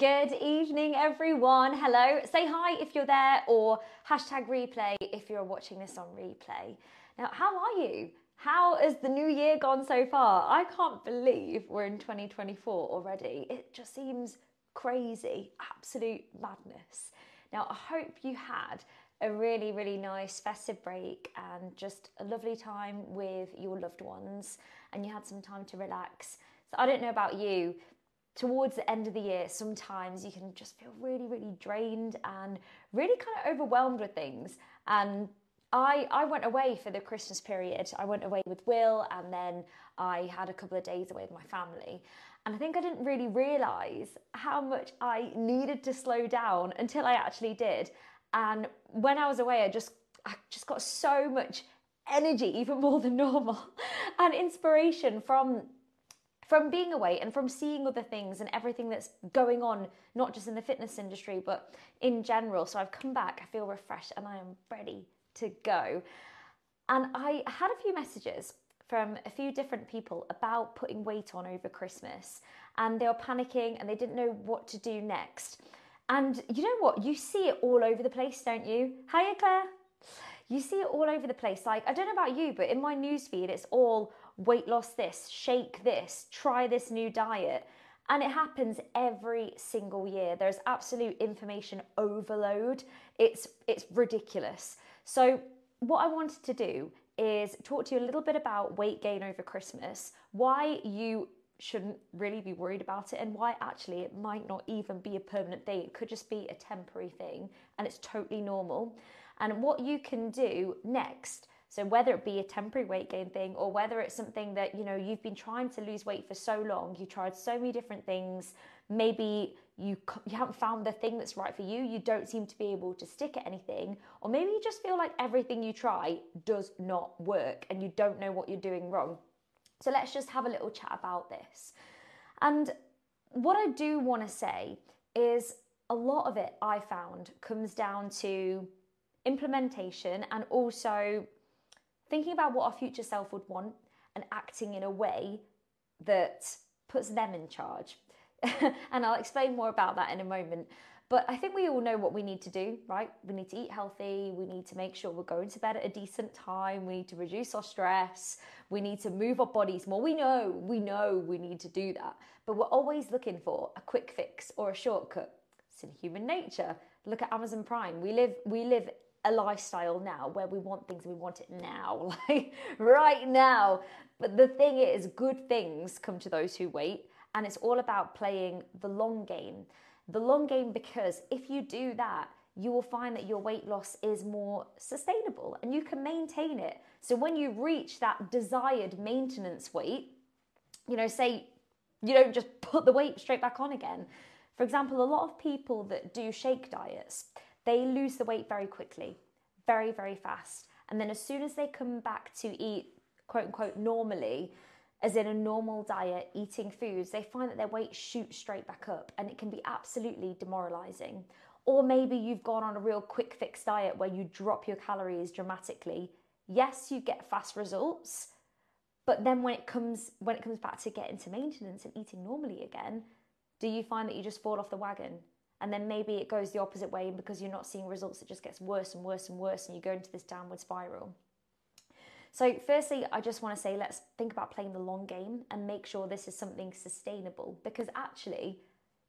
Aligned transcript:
Good 0.00 0.32
evening, 0.42 0.96
everyone. 0.96 1.72
Hello. 1.72 2.18
Say 2.24 2.48
hi 2.48 2.76
if 2.80 2.96
you're 2.96 3.06
there 3.06 3.42
or 3.46 3.78
hashtag 4.08 4.48
replay 4.48 4.96
if 5.00 5.30
you're 5.30 5.44
watching 5.44 5.78
this 5.78 5.96
on 5.96 6.06
replay. 6.18 6.76
Now, 7.16 7.30
how 7.30 7.56
are 7.56 7.80
you? 7.80 8.10
How 8.34 8.76
has 8.78 8.96
the 9.00 9.08
new 9.08 9.28
year 9.28 9.56
gone 9.56 9.86
so 9.86 10.04
far? 10.04 10.50
I 10.50 10.64
can't 10.64 11.04
believe 11.04 11.66
we're 11.68 11.86
in 11.86 11.98
2024 11.98 12.90
already. 12.90 13.46
It 13.48 13.72
just 13.72 13.94
seems 13.94 14.38
crazy, 14.74 15.52
absolute 15.70 16.24
madness. 16.42 17.12
Now, 17.52 17.68
I 17.70 17.74
hope 17.74 18.16
you 18.22 18.34
had 18.34 18.82
a 19.20 19.30
really, 19.30 19.70
really 19.70 19.96
nice 19.96 20.40
festive 20.40 20.82
break 20.82 21.32
and 21.36 21.76
just 21.76 22.10
a 22.18 22.24
lovely 22.24 22.56
time 22.56 23.14
with 23.14 23.50
your 23.56 23.78
loved 23.78 24.00
ones 24.00 24.58
and 24.92 25.06
you 25.06 25.12
had 25.12 25.24
some 25.24 25.40
time 25.40 25.64
to 25.66 25.76
relax. 25.76 26.38
So, 26.68 26.78
I 26.80 26.86
don't 26.86 27.00
know 27.00 27.10
about 27.10 27.38
you, 27.38 27.76
towards 28.34 28.76
the 28.76 28.88
end 28.90 29.06
of 29.06 29.14
the 29.14 29.20
year, 29.20 29.46
sometimes 29.48 30.24
you 30.24 30.32
can 30.32 30.52
just 30.54 30.78
feel 30.78 30.92
really, 31.00 31.26
really 31.26 31.54
drained 31.60 32.16
and 32.24 32.58
really 32.92 33.16
kind 33.16 33.36
of 33.44 33.54
overwhelmed 33.54 34.00
with 34.00 34.14
things. 34.14 34.58
And 34.88 35.28
I, 35.72 36.06
I 36.10 36.24
went 36.24 36.44
away 36.44 36.78
for 36.82 36.90
the 36.90 37.00
Christmas 37.00 37.40
period. 37.40 37.90
I 37.98 38.04
went 38.04 38.24
away 38.24 38.42
with 38.46 38.64
Will 38.66 39.06
and 39.10 39.32
then 39.32 39.64
I 39.98 40.30
had 40.32 40.48
a 40.48 40.52
couple 40.52 40.78
of 40.78 40.84
days 40.84 41.10
away 41.10 41.22
with 41.22 41.32
my 41.32 41.42
family. 41.44 42.02
And 42.46 42.54
I 42.54 42.58
think 42.58 42.76
I 42.76 42.80
didn't 42.80 43.04
really 43.04 43.28
realize 43.28 44.08
how 44.32 44.60
much 44.60 44.92
I 45.00 45.32
needed 45.34 45.82
to 45.84 45.94
slow 45.94 46.26
down 46.26 46.74
until 46.78 47.06
I 47.06 47.14
actually 47.14 47.54
did. 47.54 47.90
And 48.34 48.68
when 48.88 49.16
I 49.16 49.28
was 49.28 49.38
away, 49.38 49.62
I 49.62 49.68
just 49.68 49.92
I 50.26 50.34
just 50.50 50.66
got 50.66 50.82
so 50.82 51.28
much 51.28 51.64
energy, 52.10 52.46
even 52.58 52.80
more 52.80 53.00
than 53.00 53.16
normal, 53.16 53.58
and 54.18 54.34
inspiration 54.34 55.22
from 55.26 55.62
from 56.54 56.70
being 56.70 56.92
away 56.92 57.18
and 57.18 57.34
from 57.34 57.48
seeing 57.48 57.84
other 57.84 58.04
things 58.04 58.40
and 58.40 58.48
everything 58.52 58.88
that's 58.88 59.08
going 59.32 59.60
on, 59.60 59.88
not 60.14 60.32
just 60.32 60.46
in 60.46 60.54
the 60.54 60.62
fitness 60.62 61.00
industry, 61.00 61.42
but 61.44 61.74
in 62.00 62.22
general. 62.22 62.64
So 62.64 62.78
I've 62.78 62.92
come 62.92 63.12
back, 63.12 63.40
I 63.42 63.46
feel 63.46 63.66
refreshed, 63.66 64.12
and 64.16 64.24
I 64.24 64.36
am 64.36 64.54
ready 64.70 65.04
to 65.34 65.50
go. 65.64 66.00
And 66.88 67.06
I 67.12 67.42
had 67.48 67.72
a 67.72 67.82
few 67.82 67.92
messages 67.92 68.54
from 68.86 69.16
a 69.26 69.30
few 69.30 69.50
different 69.50 69.88
people 69.88 70.26
about 70.30 70.76
putting 70.76 71.02
weight 71.02 71.34
on 71.34 71.44
over 71.44 71.68
Christmas, 71.68 72.40
and 72.78 73.00
they 73.00 73.08
were 73.08 73.14
panicking 73.14 73.80
and 73.80 73.88
they 73.88 73.96
didn't 73.96 74.14
know 74.14 74.38
what 74.44 74.68
to 74.68 74.78
do 74.78 75.00
next. 75.00 75.60
And 76.08 76.40
you 76.54 76.62
know 76.62 76.76
what? 76.78 77.02
You 77.02 77.16
see 77.16 77.48
it 77.48 77.58
all 77.62 77.82
over 77.82 78.00
the 78.00 78.10
place, 78.10 78.40
don't 78.44 78.64
you? 78.64 78.92
Hiya, 79.10 79.34
Claire. 79.40 79.64
You 80.48 80.60
see 80.60 80.76
it 80.76 80.86
all 80.86 81.10
over 81.10 81.26
the 81.26 81.34
place. 81.34 81.62
Like, 81.66 81.82
I 81.88 81.92
don't 81.92 82.06
know 82.06 82.12
about 82.12 82.36
you, 82.36 82.52
but 82.56 82.68
in 82.68 82.80
my 82.80 82.94
newsfeed, 82.94 83.48
it's 83.48 83.66
all 83.72 84.12
weight 84.36 84.68
loss 84.68 84.94
this, 84.94 85.28
shake 85.28 85.82
this, 85.84 86.26
try 86.30 86.66
this 86.66 86.90
new 86.90 87.10
diet. 87.10 87.66
And 88.10 88.22
it 88.22 88.30
happens 88.30 88.78
every 88.94 89.52
single 89.56 90.06
year. 90.06 90.36
There's 90.36 90.58
absolute 90.66 91.16
information 91.20 91.80
overload. 91.96 92.84
It's 93.18 93.48
it's 93.66 93.86
ridiculous. 93.94 94.76
So 95.04 95.40
what 95.80 96.04
I 96.04 96.08
wanted 96.08 96.42
to 96.42 96.54
do 96.54 96.92
is 97.16 97.56
talk 97.62 97.86
to 97.86 97.94
you 97.94 98.00
a 98.00 98.04
little 98.04 98.20
bit 98.20 98.36
about 98.36 98.76
weight 98.76 99.00
gain 99.02 99.22
over 99.22 99.42
Christmas, 99.42 100.12
why 100.32 100.80
you 100.84 101.28
shouldn't 101.60 101.96
really 102.12 102.40
be 102.40 102.52
worried 102.52 102.80
about 102.80 103.12
it 103.12 103.20
and 103.20 103.32
why 103.32 103.54
actually 103.60 104.00
it 104.00 104.16
might 104.16 104.46
not 104.48 104.64
even 104.66 104.98
be 104.98 105.16
a 105.16 105.20
permanent 105.20 105.64
thing. 105.64 105.82
It 105.82 105.94
could 105.94 106.08
just 106.08 106.28
be 106.28 106.46
a 106.50 106.54
temporary 106.54 107.10
thing 107.10 107.48
and 107.78 107.86
it's 107.86 107.98
totally 107.98 108.40
normal. 108.40 108.96
And 109.40 109.62
what 109.62 109.80
you 109.80 109.98
can 109.98 110.30
do 110.30 110.76
next 110.84 111.48
so 111.74 111.84
whether 111.84 112.14
it 112.14 112.24
be 112.24 112.38
a 112.38 112.42
temporary 112.44 112.86
weight 112.86 113.10
gain 113.10 113.30
thing 113.30 113.56
or 113.56 113.72
whether 113.72 113.98
it's 113.98 114.14
something 114.14 114.54
that 114.54 114.76
you 114.76 114.84
know 114.84 114.94
you've 114.94 115.24
been 115.24 115.34
trying 115.34 115.68
to 115.70 115.80
lose 115.80 116.06
weight 116.06 116.24
for 116.28 116.34
so 116.34 116.60
long, 116.60 116.94
you 117.00 117.04
tried 117.04 117.34
so 117.34 117.58
many 117.58 117.72
different 117.72 118.06
things, 118.06 118.54
maybe 118.88 119.56
you 119.76 119.96
you 120.24 120.38
haven't 120.38 120.54
found 120.54 120.86
the 120.86 120.92
thing 120.92 121.18
that's 121.18 121.36
right 121.36 121.52
for 121.56 121.62
you, 121.62 121.82
you 121.82 121.98
don't 121.98 122.28
seem 122.28 122.46
to 122.46 122.56
be 122.58 122.66
able 122.66 122.94
to 122.94 123.04
stick 123.04 123.36
at 123.36 123.44
anything, 123.44 123.96
or 124.20 124.30
maybe 124.30 124.52
you 124.52 124.60
just 124.62 124.82
feel 124.82 124.96
like 124.96 125.10
everything 125.18 125.64
you 125.64 125.72
try 125.72 126.16
does 126.44 126.70
not 126.78 127.20
work 127.20 127.66
and 127.70 127.82
you 127.82 127.92
don't 127.96 128.20
know 128.20 128.30
what 128.30 128.48
you're 128.48 128.60
doing 128.60 128.88
wrong. 128.88 129.18
So 129.80 129.90
let's 129.90 130.14
just 130.14 130.30
have 130.30 130.46
a 130.46 130.48
little 130.48 130.70
chat 130.70 130.96
about 130.96 131.28
this. 131.28 131.72
And 132.40 132.70
what 133.32 133.56
I 133.56 133.72
do 133.72 133.98
want 133.98 134.22
to 134.22 134.32
say 134.32 134.78
is 135.16 135.56
a 135.90 135.94
lot 135.94 136.28
of 136.28 136.36
it 136.36 136.54
I 136.62 136.78
found 136.78 137.32
comes 137.40 137.74
down 137.74 138.10
to 138.20 138.68
implementation 139.26 140.24
and 140.30 140.44
also 140.50 141.26
thinking 142.14 142.32
about 142.32 142.54
what 142.54 142.64
our 142.64 142.78
future 142.78 143.02
self 143.02 143.32
would 143.32 143.42
want 143.48 143.72
and 144.14 144.24
acting 144.30 144.74
in 144.74 144.84
a 144.84 144.90
way 144.90 145.40
that 146.04 146.46
puts 146.88 147.08
them 147.08 147.34
in 147.34 147.48
charge. 147.48 147.98
and 148.92 149.04
I'll 149.04 149.18
explain 149.18 149.56
more 149.56 149.68
about 149.68 149.96
that 149.96 150.12
in 150.12 150.20
a 150.20 150.24
moment. 150.24 150.68
But 151.08 151.24
I 151.28 151.36
think 151.36 151.56
we 151.56 151.68
all 151.68 151.80
know 151.80 151.96
what 151.96 152.12
we 152.12 152.22
need 152.22 152.40
to 152.42 152.50
do, 152.50 152.78
right? 152.88 153.10
We 153.26 153.34
need 153.34 153.50
to 153.50 153.56
eat 153.56 153.72
healthy. 153.72 154.30
We 154.32 154.46
need 154.46 154.64
to 154.68 154.76
make 154.76 154.94
sure 154.94 155.10
we're 155.10 155.24
going 155.24 155.50
to 155.50 155.58
bed 155.58 155.76
at 155.76 155.84
a 155.84 155.88
decent 155.88 156.32
time. 156.32 156.86
We 156.86 156.98
need 156.98 157.08
to 157.08 157.16
reduce 157.16 157.52
our 157.52 157.64
stress. 157.64 158.38
We 158.70 158.80
need 158.80 159.00
to 159.00 159.10
move 159.10 159.40
our 159.40 159.46
bodies 159.46 159.88
more. 159.88 160.00
We 160.00 160.14
know, 160.14 160.54
we 160.56 160.78
know 160.78 161.20
we 161.26 161.36
need 161.36 161.58
to 161.60 161.68
do 161.68 161.94
that. 161.94 162.14
But 162.46 162.56
we're 162.56 162.66
always 162.66 163.10
looking 163.10 163.40
for 163.44 163.70
a 163.76 163.80
quick 163.80 164.12
fix 164.14 164.52
or 164.56 164.70
a 164.70 164.74
shortcut. 164.74 165.34
It's 165.72 165.82
in 165.82 165.90
human 166.00 166.28
nature. 166.28 166.76
Look 167.06 167.22
at 167.22 167.32
Amazon 167.32 167.64
Prime. 167.64 168.00
We 168.00 168.12
live, 168.12 168.34
we 168.46 168.62
live 168.64 168.88
a 169.24 169.32
lifestyle 169.32 170.00
now 170.00 170.30
where 170.32 170.46
we 170.46 170.58
want 170.58 170.86
things 170.86 171.06
we 171.06 171.14
want 171.14 171.40
it 171.40 171.50
now, 171.50 172.12
like 172.28 172.52
right 172.78 173.26
now. 173.28 173.80
But 174.20 174.36
the 174.36 174.48
thing 174.48 174.78
is, 174.78 175.08
good 175.08 175.48
things 175.48 175.98
come 175.98 176.18
to 176.20 176.28
those 176.28 176.56
who 176.56 176.68
wait, 176.68 177.06
and 177.34 177.44
it's 177.46 177.56
all 177.58 177.78
about 177.78 178.14
playing 178.14 178.62
the 178.80 178.88
long 178.88 179.24
game. 179.24 179.66
The 180.08 180.20
long 180.20 180.46
game 180.46 180.72
because 180.72 181.22
if 181.30 181.48
you 181.48 181.62
do 181.62 181.94
that, 181.94 182.28
you 182.56 182.70
will 182.70 182.82
find 182.82 183.16
that 183.16 183.26
your 183.26 183.38
weight 183.38 183.66
loss 183.66 183.96
is 184.02 184.24
more 184.24 184.66
sustainable 184.78 185.56
and 185.62 185.74
you 185.74 185.82
can 185.82 186.02
maintain 186.02 186.60
it. 186.60 186.78
So 187.00 187.16
when 187.16 187.36
you 187.36 187.50
reach 187.50 187.98
that 188.00 188.30
desired 188.30 188.98
maintenance 188.98 189.74
weight, 189.74 190.12
you 190.88 190.96
know, 190.96 191.08
say 191.08 191.46
you 192.02 192.14
don't 192.14 192.32
just 192.32 192.46
put 192.60 192.84
the 192.84 192.92
weight 192.92 193.18
straight 193.18 193.40
back 193.40 193.58
on 193.58 193.72
again. 193.72 194.06
For 194.56 194.62
example, 194.62 195.02
a 195.02 195.04
lot 195.04 195.24
of 195.24 195.38
people 195.38 195.82
that 195.84 196.14
do 196.14 196.30
shake 196.30 196.70
diets, 196.70 197.26
they 197.64 197.84
lose 197.84 198.16
the 198.16 198.24
weight 198.24 198.48
very 198.48 198.66
quickly, 198.66 199.18
very, 199.66 199.92
very 199.92 200.14
fast. 200.14 200.66
And 200.90 201.00
then 201.00 201.10
as 201.10 201.20
soon 201.20 201.42
as 201.42 201.54
they 201.54 201.66
come 201.66 202.00
back 202.00 202.34
to 202.40 202.62
eat, 202.62 202.86
quote 203.26 203.46
unquote, 203.46 203.76
normally, 203.76 204.52
as 205.02 205.16
in 205.16 205.26
a 205.26 205.34
normal 205.34 205.82
diet, 205.82 206.28
eating 206.34 206.70
foods, 206.70 207.10
they 207.10 207.22
find 207.22 207.50
that 207.50 207.56
their 207.56 207.68
weight 207.68 207.94
shoots 207.94 208.36
straight 208.36 208.66
back 208.66 208.88
up 208.88 209.12
and 209.18 209.30
it 209.30 209.38
can 209.38 209.50
be 209.50 209.62
absolutely 209.64 210.36
demoralizing. 210.38 211.24
Or 211.66 211.82
maybe 211.82 212.16
you've 212.16 212.42
gone 212.42 212.62
on 212.62 212.76
a 212.76 212.80
real 212.80 213.00
quick 213.00 213.34
fix 213.34 213.64
diet 213.64 213.96
where 213.96 214.08
you 214.08 214.28
drop 214.32 214.66
your 214.66 214.76
calories 214.76 215.30
dramatically. 215.30 216.10
Yes, 216.46 216.90
you 216.90 217.00
get 217.00 217.28
fast 217.30 217.56
results, 217.56 218.28
but 219.06 219.24
then 219.24 219.42
when 219.42 219.54
it 219.54 219.66
comes 219.66 220.12
when 220.18 220.36
it 220.36 220.42
comes 220.42 220.58
back 220.58 220.80
to 220.82 220.90
getting 220.90 221.16
to 221.18 221.30
maintenance 221.30 221.84
and 221.84 221.96
eating 221.96 222.22
normally 222.22 222.62
again, 222.62 223.02
do 223.60 223.68
you 223.68 223.82
find 223.82 224.08
that 224.08 224.16
you 224.16 224.22
just 224.22 224.42
fall 224.42 224.58
off 224.58 224.68
the 224.68 224.76
wagon 224.76 225.20
and 225.60 225.72
then 225.72 225.88
maybe 225.88 226.14
it 226.16 226.28
goes 226.28 226.50
the 226.52 226.60
opposite 226.60 226.90
way 226.90 227.08
and 227.08 227.16
because 227.16 227.40
you're 227.40 227.50
not 227.50 227.66
seeing 227.66 227.86
results 227.86 228.22
it 228.22 228.28
just 228.28 228.42
gets 228.42 228.60
worse 228.60 228.94
and 228.94 229.04
worse 229.04 229.28
and 229.28 229.38
worse 229.38 229.66
and 229.66 229.76
you 229.76 229.82
go 229.82 229.92
into 229.92 230.10
this 230.10 230.22
downward 230.22 230.60
spiral. 230.60 231.14
So 232.32 232.54
firstly 232.66 233.04
i 233.12 233.20
just 233.20 233.42
want 233.42 233.54
to 233.54 233.60
say 233.60 233.76
let's 233.76 234.02
think 234.18 234.32
about 234.32 234.50
playing 234.50 234.72
the 234.72 234.78
long 234.78 235.06
game 235.06 235.42
and 235.50 235.66
make 235.66 235.86
sure 235.86 236.06
this 236.06 236.28
is 236.28 236.36
something 236.36 236.72
sustainable 236.72 237.58
because 237.64 237.88
actually 237.94 238.58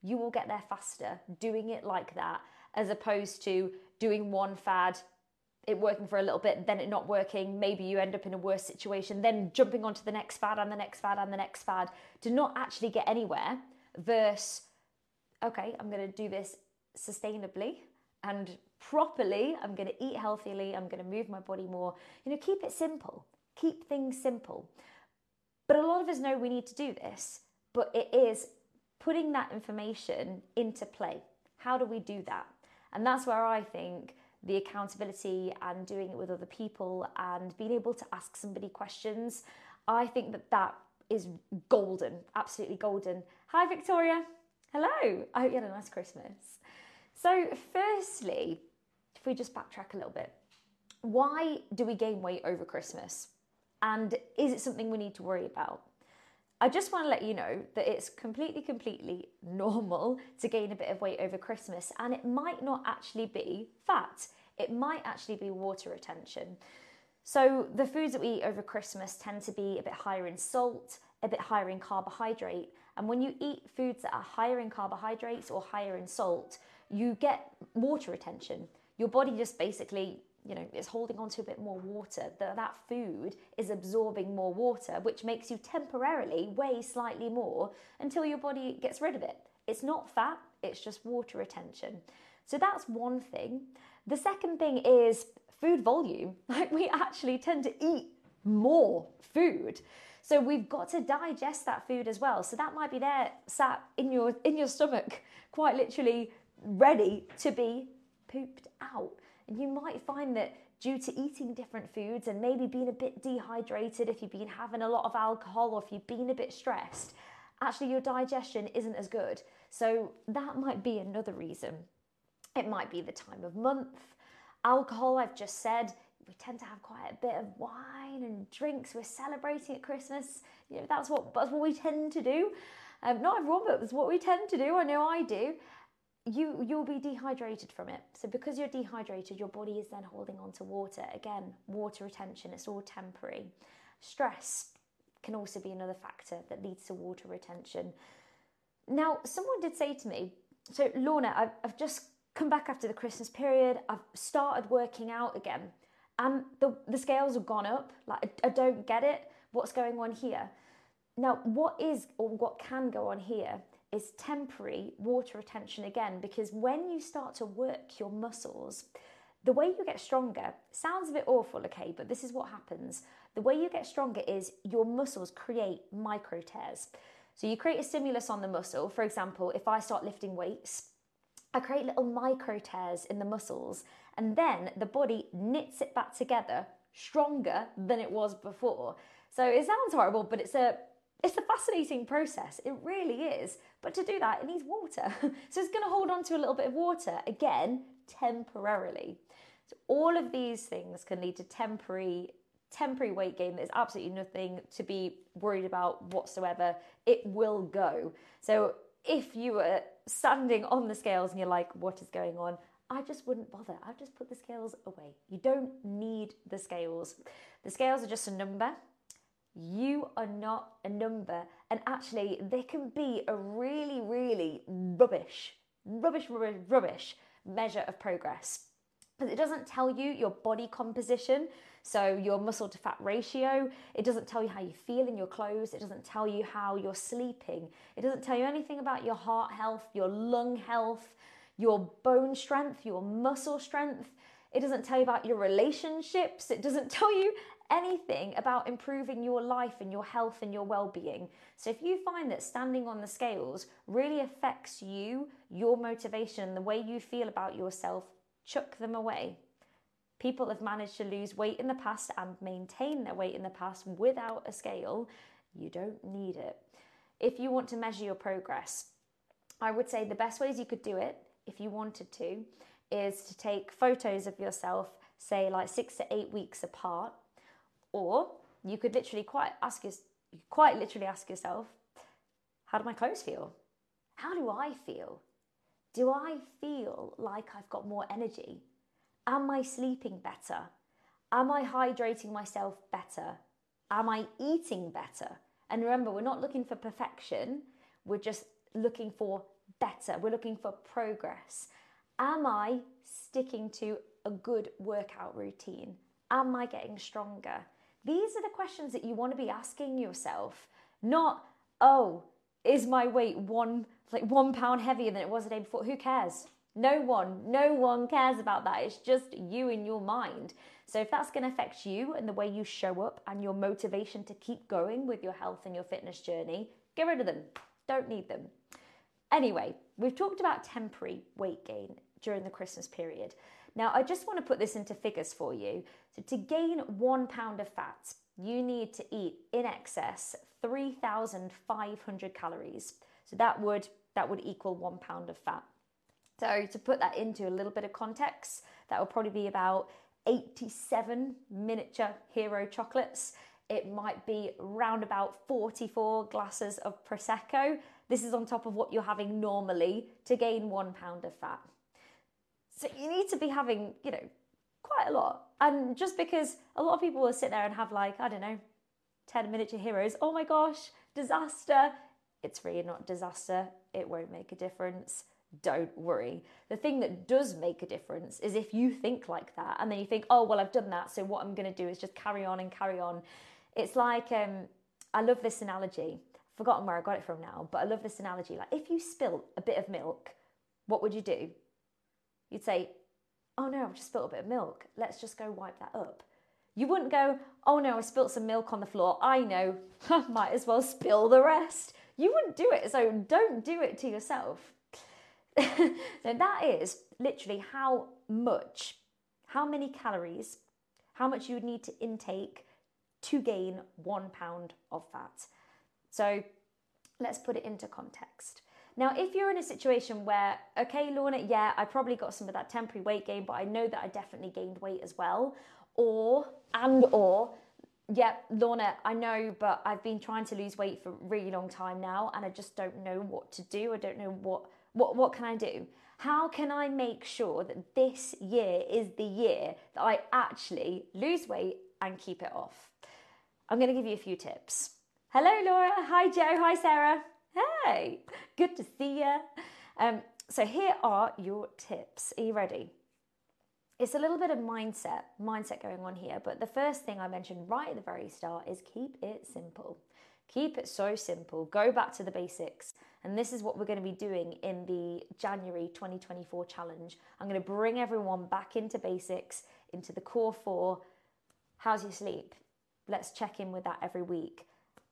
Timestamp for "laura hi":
445.64-446.28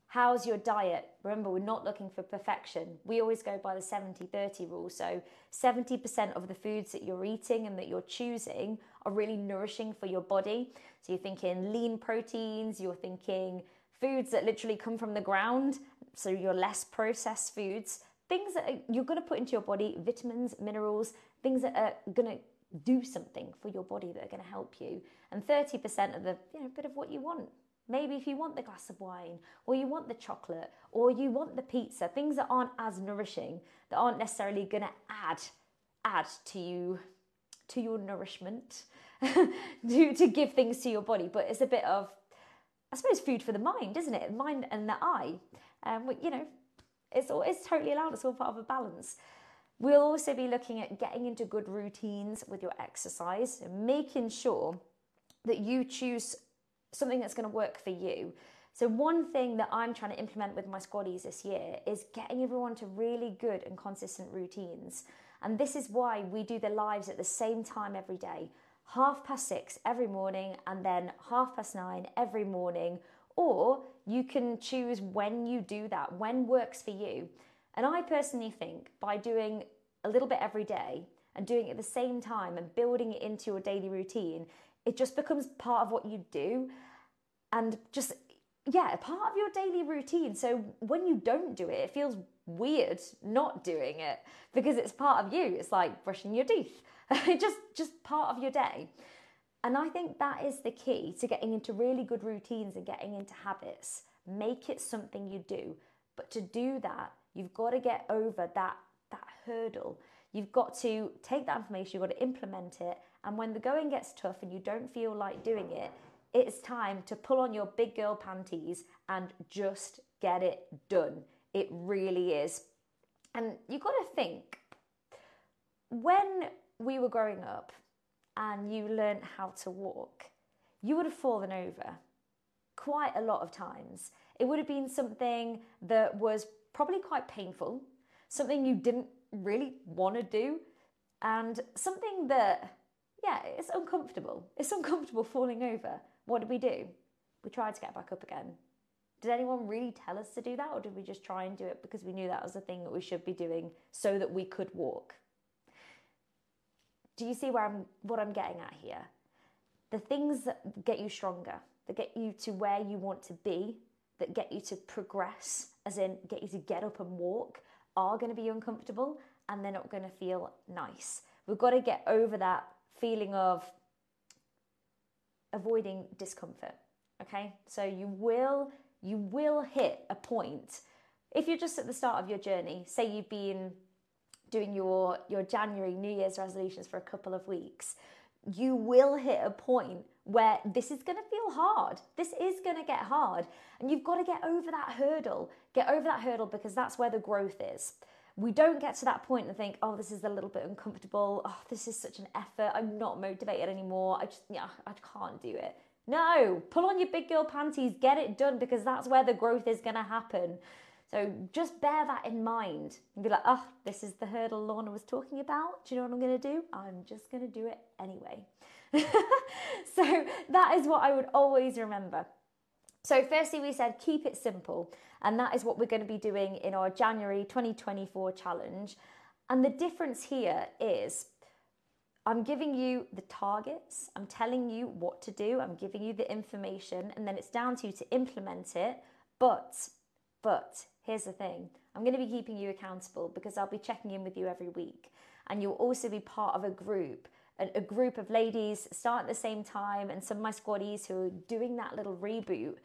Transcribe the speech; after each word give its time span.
How's 0.09 0.47
your 0.47 0.59
diet? 0.59 1.09
Remember, 1.25 1.51
we're 1.51 1.59
not 1.59 1.85
looking 1.85 2.09
for 2.09 2.23
perfection. 2.23 2.87
We 3.05 3.21
always 3.21 3.43
go 3.43 3.59
by 3.63 3.75
the 3.75 3.83
70 3.83 4.27
30 4.27 4.67
rule. 4.67 4.89
So, 4.89 5.21
70% 5.51 6.33
of 6.35 6.47
the 6.47 6.55
foods 6.55 6.93
that 6.93 7.03
you're 7.03 7.25
eating 7.25 7.67
and 7.67 7.77
that 7.79 7.89
you're 7.89 8.03
choosing 8.03 8.79
are 9.05 9.13
really 9.13 9.37
nourishing 9.37 9.93
for 9.93 10.07
your 10.07 10.21
body. 10.21 10.71
So, 11.03 11.13
you're 11.13 11.23
thinking 11.23 11.73
lean 11.73 11.99
proteins, 11.99 12.81
you're 12.81 12.95
thinking 12.95 13.63
foods 14.01 14.31
that 14.31 14.45
literally 14.45 14.77
come 14.77 14.99
from 14.99 15.15
the 15.15 15.21
ground. 15.21 15.81
So, 16.15 16.31
your 16.31 16.55
less 16.55 16.85
processed 16.85 17.55
foods, 17.55 18.01
things 18.29 18.55
that 18.55 18.85
you're 18.89 19.05
going 19.05 19.21
to 19.21 19.27
put 19.27 19.39
into 19.39 19.53
your 19.53 19.63
body, 19.63 19.97
vitamins, 19.99 20.55
minerals, 20.61 21.15
things 21.43 21.63
that 21.63 21.75
are 21.77 22.13
going 22.13 22.39
to 22.39 22.39
do 22.85 23.05
something 23.05 23.53
for 23.61 23.69
your 23.69 23.85
body 23.85 24.13
that 24.13 24.25
are 24.25 24.29
going 24.29 24.43
to 24.43 24.49
help 24.49 24.75
you. 24.81 25.01
And 25.31 25.47
30% 25.47 26.17
of 26.17 26.23
the, 26.25 26.37
you 26.53 26.61
know, 26.61 26.71
bit 26.75 26.85
of 26.85 26.95
what 26.95 27.11
you 27.11 27.21
want. 27.21 27.49
Maybe 27.89 28.15
if 28.15 28.27
you 28.27 28.37
want 28.37 28.57
the 28.57 28.63
glass 28.63 28.89
of 28.89 28.99
wine, 29.01 29.39
or 29.67 29.75
you 29.75 29.87
want 29.87 30.09
the 30.09 30.15
chocolate, 30.15 30.71
or 30.91 31.11
you 31.11 31.31
want 31.31 31.55
the 31.55 31.63
pizza, 31.63 32.09
things 32.09 32.37
that 32.37 32.47
aren't 32.49 32.71
as 32.79 32.99
nourishing, 32.99 33.61
that 33.91 33.97
aren't 33.97 34.19
necessarily 34.19 34.65
going 34.65 34.85
to 34.85 34.91
add 35.11 35.41
add 36.05 36.27
to 36.45 36.59
you 36.59 36.99
to 37.69 37.81
your 37.81 37.99
nourishment, 37.99 38.85
to, 39.23 40.15
to 40.15 40.27
give 40.29 40.53
things 40.53 40.81
to 40.81 40.91
your 40.91 41.03
body. 41.03 41.31
But 41.33 41.47
it's 41.49 41.61
a 41.63 41.67
bit 41.67 41.85
of, 41.85 42.11
I 42.93 42.97
suppose, 42.97 43.21
food 43.21 43.43
for 43.43 43.53
the 43.53 43.59
mind, 43.59 43.97
isn't 43.97 44.15
it? 44.15 44.35
Mind 44.35 44.67
and 44.71 44.89
the 44.89 44.97
eye. 45.01 45.35
Um, 45.83 46.11
you 46.23 46.31
know, 46.31 46.47
it's 47.13 47.31
all, 47.31 47.43
it's 47.43 47.67
totally 47.67 47.93
allowed. 47.93 48.13
It's 48.13 48.25
all 48.25 48.35
part 48.35 48.51
of 48.51 48.59
a 48.59 48.63
balance. 48.63 49.17
We'll 49.79 50.03
also 50.03 50.35
be 50.35 50.47
looking 50.47 50.81
at 50.81 51.01
getting 51.01 51.27
into 51.27 51.45
good 51.45 51.69
routines 51.69 52.45
with 52.47 52.63
your 52.63 52.73
exercise, 52.79 53.63
making 53.71 54.29
sure 54.29 54.79
that 55.45 55.59
you 55.59 55.85
choose 55.85 56.37
something 56.95 57.21
that's 57.21 57.35
going 57.35 57.49
to 57.49 57.55
work 57.55 57.83
for 57.83 57.91
you. 57.91 58.33
So, 58.73 58.89
one 58.89 59.33
thing 59.33 59.57
that 59.59 59.69
I'm 59.71 59.95
trying 59.95 60.13
to 60.13 60.19
implement 60.19 60.57
with 60.57 60.67
my 60.67 60.79
squaddies 60.79 61.23
this 61.23 61.45
year 61.45 61.77
is 61.87 62.07
getting 62.15 62.43
everyone 62.43 62.75
to 62.77 62.87
really 62.87 63.37
good 63.41 63.63
and 63.65 63.77
consistent 63.77 64.29
routines. 64.33 65.05
And 65.43 65.59
this 65.59 65.77
is 65.77 65.89
why 65.91 66.21
we 66.23 66.43
do 66.43 66.59
the 66.59 66.71
lives 66.71 67.09
at 67.09 67.19
the 67.19 67.25
same 67.25 67.63
time 67.63 67.95
every 67.95 68.17
day 68.17 68.49
half 68.87 69.25
past 69.25 69.49
six 69.49 69.79
every 69.85 70.07
morning, 70.07 70.57
and 70.67 70.85
then 70.85 71.13
half 71.29 71.57
past 71.57 71.75
nine 71.75 72.07
every 72.17 72.45
morning. 72.45 72.99
Or 73.37 73.83
you 74.07 74.23
can 74.25 74.59
choose 74.61 75.01
when 75.01 75.47
you 75.47 75.61
do 75.61 75.89
that, 75.89 76.13
when 76.13 76.47
works 76.47 76.83
for 76.83 76.91
you. 76.91 77.29
And 77.75 77.85
I 77.85 78.03
personally 78.03 78.51
think 78.51 78.91
by 79.01 79.17
doing 79.17 79.65
a 80.05 80.09
little 80.09 80.29
bit 80.29 80.39
every 80.41 80.65
day 80.65 81.03
and 81.35 81.47
doing 81.47 81.69
it 81.69 81.73
at 81.73 81.77
the 81.77 81.83
same 81.83 82.21
time 82.21 82.57
and 82.57 82.73
building 82.77 83.13
it 83.13 83.23
into 83.23 83.47
your 83.47 83.61
daily 83.61 83.89
routine, 83.89 84.47
it 84.87 84.97
just 84.97 85.17
becomes 85.17 85.47
part 85.59 85.87
of 85.87 85.93
what 85.93 86.05
you 86.05 86.25
do. 86.31 86.71
And 87.53 87.79
just 87.93 88.13
yeah 88.67 88.93
a 88.93 88.97
part 88.97 89.33
of 89.33 89.37
your 89.37 89.51
daily 89.55 89.83
routine. 89.83 90.35
So 90.35 90.65
when 90.81 91.07
you 91.07 91.21
don't 91.25 91.57
do 91.57 91.69
it 91.69 91.81
it 91.81 91.95
feels 91.95 92.17
weird 92.47 93.01
not 93.23 93.65
doing 93.65 94.01
it 94.01 94.21
because 94.53 94.77
it's 94.77 94.93
part 94.93 95.25
of 95.25 95.33
you. 95.33 95.57
It's 95.59 95.73
like 95.73 96.05
brushing 96.05 96.35
your 96.35 96.45
teeth. 96.45 96.83
Just 97.39 97.59
just 97.77 98.03
part 98.03 98.35
of 98.35 98.43
your 98.43 98.51
day. 98.51 98.89
And 99.63 99.77
i 99.77 99.89
think 99.89 100.19
that 100.19 100.45
is 100.45 100.61
the 100.61 100.71
key 100.71 101.15
to 101.21 101.27
getting 101.27 101.53
into 101.53 101.73
really 101.73 102.05
good 102.05 102.25
routines 102.25 102.77
and 102.77 102.87
getting 102.87 103.15
into 103.15 103.35
habits. 103.35 104.03
Make 104.27 104.69
it 104.71 104.81
something 104.81 105.31
you 105.31 105.45
do. 105.47 105.77
But 106.17 106.31
to 106.33 106.41
do 106.41 106.81
that 106.81 107.13
you've 107.35 107.53
got 107.53 107.71
to 107.71 107.81
get 107.81 108.07
over 108.09 108.49
that 108.55 108.77
that 109.15 109.29
hurdle 109.47 109.99
you've 110.33 110.53
got 110.53 110.77
to 110.77 111.11
take 111.23 111.47
that 111.47 111.57
information 111.57 111.93
you've 111.95 112.09
got 112.09 112.15
to 112.15 112.23
implement 112.23 112.81
it 112.81 112.99
and 113.25 113.39
when 113.39 113.53
the 113.53 113.61
going 113.61 113.89
gets 113.89 114.13
tough 114.13 114.43
and 114.43 114.53
you 114.53 114.61
don't 114.61 114.93
feel 114.93 115.15
like 115.15 115.43
doing 115.43 115.71
it, 115.71 115.91
it's 116.35 116.61
time 116.61 117.03
to 117.07 117.17
pull 117.17 117.41
on 117.41 117.55
your 117.55 117.67
big 117.67 117.97
girl 117.97 118.15
panties 118.15 118.85
and 119.09 119.33
just 119.49 120.01
get 120.21 120.43
it 120.43 120.67
done. 120.89 121.23
It 121.55 121.69
really 121.71 122.33
is. 122.33 122.65
And 123.35 123.53
you've 123.69 123.81
got 123.81 123.93
to 123.93 124.15
think 124.15 124.59
when 125.91 126.51
we 126.79 126.99
were 126.99 127.09
growing 127.09 127.43
up 127.43 127.73
and 128.37 128.75
you 128.75 128.89
learned 128.89 129.21
how 129.37 129.49
to 129.63 129.71
walk, 129.71 130.25
you 130.83 130.97
would 130.97 131.07
have 131.07 131.15
fallen 131.15 131.53
over 131.53 131.95
quite 132.77 133.13
a 133.17 133.23
lot 133.23 133.41
of 133.41 133.51
times. 133.51 134.11
It 134.39 134.47
would 134.47 134.59
have 134.59 134.69
been 134.69 134.89
something 134.89 135.61
that 135.83 136.15
was 136.17 136.47
probably 136.73 136.99
quite 136.99 137.27
painful, 137.29 137.81
something 138.35 138.67
you 138.67 138.75
didn't 138.75 139.07
really 139.31 139.75
want 139.87 140.17
to 140.17 140.23
do, 140.23 140.59
and 141.23 141.61
something 141.77 142.27
that 142.29 142.77
yeah, 143.23 143.39
it's 143.59 143.71
uncomfortable. 143.73 144.47
It's 144.57 144.73
uncomfortable 144.73 145.25
falling 145.25 145.63
over. 145.63 146.01
What 146.27 146.41
did 146.41 146.51
we 146.51 146.59
do? 146.59 146.87
We 147.45 147.51
tried 147.51 147.75
to 147.77 147.81
get 147.81 147.95
back 147.95 148.11
up 148.13 148.23
again. 148.23 148.53
Did 149.23 149.31
anyone 149.31 149.67
really 149.67 149.95
tell 150.05 150.19
us 150.19 150.29
to 150.35 150.43
do 150.43 150.57
that, 150.57 150.69
or 150.73 150.81
did 150.81 150.95
we 150.95 151.03
just 151.03 151.25
try 151.25 151.45
and 151.45 151.57
do 151.57 151.65
it 151.65 151.81
because 151.81 152.03
we 152.03 152.13
knew 152.13 152.29
that 152.29 152.43
was 152.43 152.53
the 152.53 152.61
thing 152.61 152.83
that 152.83 152.93
we 152.93 153.01
should 153.01 153.25
be 153.25 153.33
doing 153.33 153.71
so 153.93 154.19
that 154.19 154.31
we 154.31 154.45
could 154.45 154.69
walk? 154.75 155.15
Do 157.17 157.25
you 157.25 157.35
see 157.35 157.51
where 157.51 157.65
I'm 157.65 157.87
what 158.03 158.19
I'm 158.19 158.33
getting 158.33 158.61
at 158.61 158.75
here? 158.83 159.07
The 159.91 160.01
things 160.01 160.45
that 160.45 160.85
get 160.85 160.99
you 160.99 161.09
stronger, 161.09 161.55
that 161.87 161.97
get 161.97 162.17
you 162.17 162.35
to 162.41 162.51
where 162.51 162.81
you 162.81 162.99
want 162.99 163.23
to 163.25 163.35
be, 163.45 163.77
that 164.19 164.35
get 164.35 164.51
you 164.51 164.61
to 164.63 164.77
progress, 164.77 165.69
as 165.87 165.99
in 165.99 166.17
get 166.29 166.43
you 166.43 166.49
to 166.49 166.59
get 166.59 166.83
up 166.83 166.99
and 166.99 167.11
walk, 167.13 167.61
are 167.97 168.19
going 168.19 168.35
to 168.35 168.41
be 168.41 168.49
uncomfortable 168.49 169.21
and 169.49 169.65
they're 169.65 169.73
not 169.73 169.91
going 169.91 170.03
to 170.03 170.09
feel 170.09 170.53
nice. 170.69 171.23
We've 171.47 171.59
got 171.59 171.71
to 171.71 171.81
get 171.81 172.03
over 172.07 172.37
that 172.39 172.67
feeling 173.01 173.35
of 173.35 173.65
avoiding 175.53 176.05
discomfort. 176.19 176.75
Okay, 177.23 177.53
so 177.67 177.85
you 177.85 178.09
will 178.09 178.71
you 179.03 179.19
will 179.19 179.61
hit 179.61 180.01
a 180.11 180.15
point 180.15 180.81
if 181.35 181.47
you're 181.47 181.59
just 181.59 181.79
at 181.79 181.87
the 181.87 181.93
start 181.93 182.23
of 182.23 182.29
your 182.29 182.39
journey. 182.39 182.85
Say 182.87 183.15
you've 183.15 183.29
been 183.29 183.73
doing 184.51 184.75
your 184.75 185.19
your 185.29 185.43
January 185.43 185.95
New 185.95 186.11
Year's 186.11 186.39
resolutions 186.39 186.87
for 186.87 186.97
a 186.97 187.03
couple 187.03 187.35
of 187.35 187.47
weeks, 187.47 187.97
you 188.47 188.75
will 188.75 189.17
hit 189.17 189.41
a 189.43 189.51
point 189.51 190.05
where 190.25 190.59
this 190.65 190.91
is 190.91 191.03
going 191.03 191.19
to 191.19 191.31
feel 191.31 191.51
hard. 191.51 192.01
This 192.17 192.33
is 192.41 192.61
going 192.65 192.77
to 192.77 192.85
get 192.85 193.01
hard, 193.01 193.47
and 193.81 193.91
you've 193.91 194.05
got 194.05 194.17
to 194.17 194.25
get 194.25 194.43
over 194.45 194.71
that 194.71 194.95
hurdle. 194.99 195.51
Get 195.75 195.89
over 195.89 196.05
that 196.05 196.21
hurdle 196.21 196.47
because 196.47 196.75
that's 196.75 196.99
where 196.99 197.11
the 197.11 197.19
growth 197.19 197.61
is. 197.61 197.95
We 198.37 198.51
don't 198.51 198.81
get 198.81 198.97
to 198.97 199.05
that 199.05 199.23
point 199.23 199.47
and 199.47 199.57
think, 199.57 199.77
"Oh, 199.83 199.97
this 199.97 200.11
is 200.11 200.25
a 200.25 200.29
little 200.29 200.51
bit 200.51 200.65
uncomfortable. 200.65 201.43
Oh, 201.45 201.59
this 201.69 201.87
is 201.87 201.99
such 201.99 202.19
an 202.19 202.27
effort. 202.35 202.73
I'm 202.75 202.99
not 202.99 203.21
motivated 203.21 203.69
anymore. 203.69 204.19
I 204.21 204.27
just, 204.27 204.43
yeah, 204.51 204.69
I 204.87 204.93
can't 205.13 205.41
do 205.41 205.55
it." 205.55 205.77
No, 206.07 206.63
pull 206.71 206.87
on 206.87 206.99
your 206.99 207.09
big 207.11 207.29
girl 207.29 207.45
panties, 207.45 207.95
get 208.01 208.19
it 208.19 208.37
done 208.37 208.59
because 208.59 208.85
that's 208.85 209.09
where 209.09 209.25
the 209.25 209.33
growth 209.33 209.67
is 209.67 209.81
going 209.81 209.97
to 209.97 210.03
happen. 210.03 210.59
So 211.15 211.33
just 211.53 211.81
bear 211.81 212.05
that 212.07 212.27
in 212.27 212.43
mind 212.43 212.99
and 213.15 213.23
be 213.23 213.31
like, 213.31 213.45
oh, 213.45 213.65
this 213.85 214.03
is 214.03 214.15
the 214.15 214.27
hurdle 214.27 214.67
Lorna 214.67 214.91
was 214.91 215.05
talking 215.05 215.39
about. 215.39 215.87
Do 215.87 215.95
you 215.95 216.01
know 216.01 216.09
what 216.09 216.15
I'm 216.15 216.19
going 216.19 216.41
to 216.41 216.49
do? 216.53 216.65
I'm 216.73 217.05
just 217.09 217.31
going 217.31 217.41
to 217.41 217.49
do 217.49 217.69
it 217.69 217.79
anyway. 218.01 218.41
so 219.95 220.27
that 220.49 220.75
is 220.77 220.89
what 220.89 221.05
I 221.05 221.15
would 221.15 221.27
always 221.33 221.79
remember. 221.79 222.27
So, 223.05 223.23
firstly, 223.23 223.61
we 223.61 223.73
said 223.73 224.01
keep 224.05 224.27
it 224.27 224.37
simple, 224.37 224.93
and 225.23 225.39
that 225.39 225.55
is 225.55 225.63
what 225.63 225.79
we're 225.79 225.87
going 225.87 226.03
to 226.03 226.09
be 226.09 226.19
doing 226.19 226.57
in 226.57 226.75
our 226.75 226.91
January 226.91 227.45
2024 227.45 228.33
challenge. 228.33 228.97
And 229.49 229.65
the 229.65 229.71
difference 229.71 230.25
here 230.25 230.67
is 230.81 231.27
I'm 232.27 232.43
giving 232.43 232.75
you 232.75 233.07
the 233.13 233.23
targets, 233.23 234.11
I'm 234.17 234.27
telling 234.27 234.69
you 234.69 234.89
what 234.89 235.23
to 235.23 235.31
do, 235.31 235.61
I'm 235.61 235.77
giving 235.77 236.03
you 236.03 236.13
the 236.13 236.29
information, 236.29 237.13
and 237.17 237.25
then 237.25 237.39
it's 237.39 237.51
down 237.51 237.77
to 237.77 237.87
you 237.87 237.93
to 237.93 238.11
implement 238.11 238.75
it. 238.75 238.97
But, 239.39 239.77
but 240.43 240.87
here's 241.05 241.25
the 241.25 241.33
thing 241.33 241.69
I'm 241.95 242.03
going 242.03 242.17
to 242.17 242.19
be 242.19 242.31
keeping 242.31 242.59
you 242.59 242.71
accountable 242.71 243.31
because 243.35 243.57
I'll 243.57 243.67
be 243.67 243.79
checking 243.79 244.11
in 244.11 244.25
with 244.25 244.37
you 244.37 244.49
every 244.49 244.69
week. 244.69 245.13
And 245.47 245.63
you'll 245.63 245.73
also 245.73 246.09
be 246.09 246.21
part 246.21 246.55
of 246.55 246.65
a 246.65 246.71
group, 246.71 247.29
a, 247.59 247.81
group 247.81 248.19
of 248.19 248.31
ladies 248.31 248.89
start 248.91 249.23
at 249.23 249.29
the 249.29 249.35
same 249.35 249.63
time, 249.63 250.11
and 250.11 250.25
some 250.25 250.39
of 250.39 250.43
my 250.43 250.51
squaddies 250.51 251.07
who 251.07 251.27
are 251.27 251.31
doing 251.49 251.77
that 251.77 251.95
little 251.95 252.17
reboot 252.17 252.77